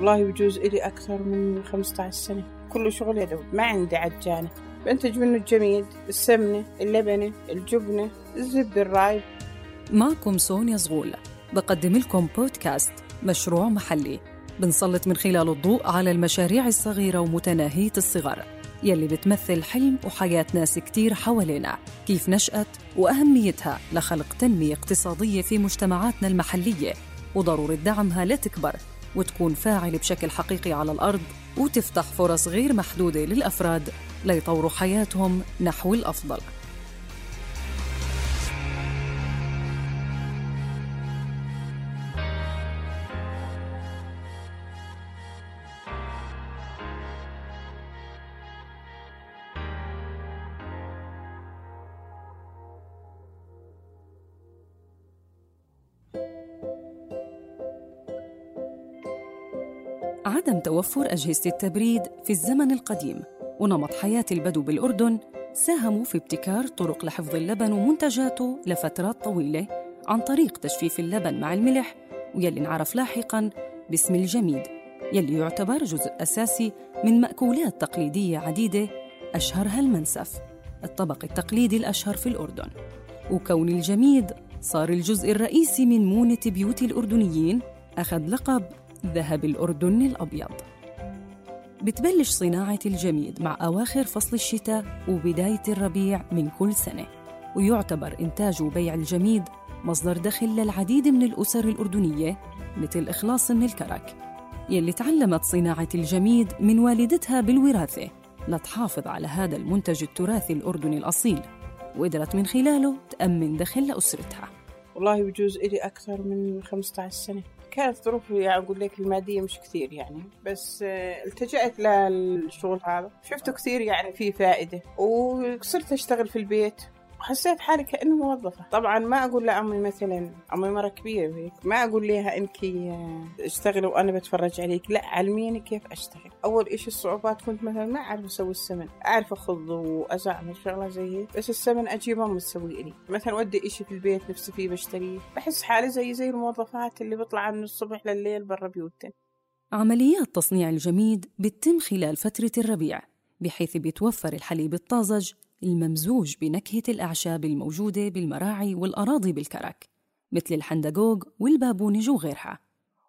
[0.00, 2.44] والله بجوز إلي أكثر من 15 سنة.
[2.70, 4.48] كل شغل يدوي ما عندي عجانة.
[4.86, 9.22] بنتج منه الجميد السمنة اللبنة الجبنة الزبدة الرايب
[9.92, 11.14] معكم سونيا زغول.
[11.52, 12.92] بقدم لكم بودكاست
[13.22, 14.20] مشروع محلي.
[14.60, 18.44] بنسلط من خلاله الضوء على المشاريع الصغيرة ومتناهية الصغر.
[18.82, 21.78] يلي بتمثل حلم وحياة ناس كتير حوالينا.
[22.06, 26.92] كيف نشأت وأهميتها لخلق تنمية اقتصادية في مجتمعاتنا المحلية.
[27.34, 28.76] وضرورة دعمها لتكبر.
[29.16, 31.20] وتكون فاعلة بشكل حقيقي على الأرض
[31.56, 33.90] وتفتح فرص غير محدودة للأفراد
[34.24, 36.38] ليطوروا حياتهم نحو الأفضل.
[60.30, 63.22] عدم توفر أجهزة التبريد في الزمن القديم
[63.60, 65.18] ونمط حياة البدو بالأردن
[65.52, 69.66] ساهموا في ابتكار طرق لحفظ اللبن ومنتجاته لفترات طويلة
[70.08, 71.94] عن طريق تجفيف اللبن مع الملح
[72.34, 73.50] ويلي انعرف لاحقاً
[73.90, 74.62] باسم الجميد
[75.12, 76.72] يلي يعتبر جزء أساسي
[77.04, 78.88] من مأكولات تقليدية عديدة
[79.34, 80.40] أشهرها المنسف
[80.84, 82.68] الطبق التقليدي الأشهر في الأردن.
[83.30, 87.60] وكون الجميد صار الجزء الرئيسي من مونة بيوت الأردنيين
[87.98, 88.62] أخذ لقب
[89.06, 90.52] ذهب الأردن الأبيض.
[91.82, 97.06] بتبلش صناعة الجميد مع أواخر فصل الشتاء وبداية الربيع من كل سنة
[97.56, 99.42] ويعتبر إنتاج وبيع الجميد
[99.84, 102.38] مصدر دخل للعديد من الأسر الأردنية
[102.76, 104.16] مثل إخلاص من الكرك
[104.70, 108.10] يلي تعلمت صناعة الجميد من والدتها بالوراثة
[108.48, 111.40] لتحافظ على هذا المنتج التراثي الأردني الأصيل
[111.98, 114.48] وقدرت من خلاله تأمن دخل لأسرتها
[114.94, 117.42] والله بجوز إلي أكثر من 15 سنة.
[117.70, 123.10] كانت ظروفي يعني أقول لك المادية مش كثير يعني بس آه، التجأت للشغل هذا.
[123.22, 126.82] شفته كثير يعني فيه فائدة وصرت أشتغل في البيت.
[127.20, 128.64] وحسيت حالي كأني موظفة.
[128.70, 131.52] طبعا ما أقول لأمي مثلا أمي مرة كبيرة هيك.
[131.64, 134.90] ما أقول لها آه، اشتغلي وأنا بتفرج عليك.
[134.90, 136.30] لا علميني كيف أشتغل.
[136.44, 138.88] أول إشي الصعوبات كنت مثلا ما أعرف أسوي السمن.
[139.06, 143.84] أعرف أخض وأزعمل شغلة زي هيك بس السمن أجيب أمي تسوي لي مثلا ودي إشي
[143.84, 145.18] في البيت نفسي فيه بشتريه.
[145.36, 149.10] بحس حالي زي زي الموظفات اللي بيطلع من الصبح لليل برا بيوتنا
[149.72, 153.00] عمليات تصنيع الجميد بتتم خلال فترة الربيع
[153.40, 155.32] بحيث بيتوفر الحليب الطازج
[155.62, 159.88] الممزوج بنكهة الأعشاب الموجودة بالمراعي والأراضي بالكرك
[160.32, 162.58] مثل الحندقوق والبابونج وغيرها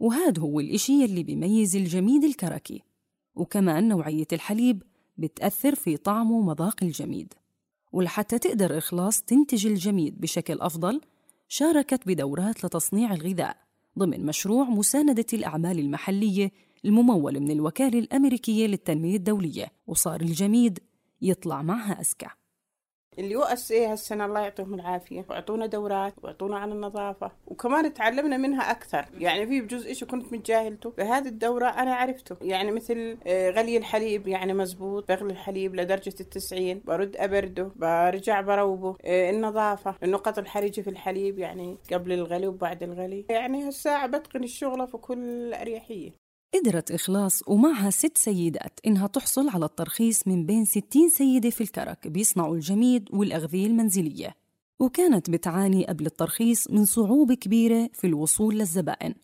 [0.00, 2.82] وهذا هو الإشي يلي بيميز الجميد الكركي
[3.34, 4.82] وكمان نوعية الحليب
[5.18, 7.34] بتأثر في طعم ومذاق الجميد.
[7.92, 11.00] ولحتى تقدر إخلاص تنتج الجميد بشكل أفضل
[11.48, 13.56] شاركت بدورات لتصنيع الغذاء
[13.98, 16.50] ضمن مشروع مساندة الأعمال المحلية
[16.84, 19.72] الممول من الوكالة الأمريكية للتنمية الدولية.
[19.86, 20.78] وصار الجميد
[21.22, 22.28] يطلع معها أذكى
[23.18, 28.70] اللي يؤس إيه هالسنة الله يعطيهم العافية واعطونا دورات واعطونا عن النظافة وكمان تعلمنا منها
[28.70, 29.04] أكثر.
[29.18, 32.36] يعني في بجزء إشي كنت متجاهلته؟ بهذه الدورة أنا عرفته.
[32.42, 38.96] يعني مثل آه، غلي الحليب يعني مزبوط بغلي الحليب لدرجة التسعين برد أبرده برجع بروبه.
[39.04, 43.24] آه، النظافة النقط الحرجة في الحليب يعني قبل الغلي وبعد الغلي.
[43.30, 46.27] يعني هالساعة بتقن الشغلة في كل أريحية.
[46.54, 52.08] قدرت إخلاص ومعها ست سيدات إنها تحصل على الترخيص من بين 60 سيدة في الكرك
[52.08, 54.36] بيصنعوا الجميد والأغذية المنزلية.
[54.80, 59.14] وكانت بتعاني قبل الترخيص من صعوبة كبيرة في الوصول للزبائن.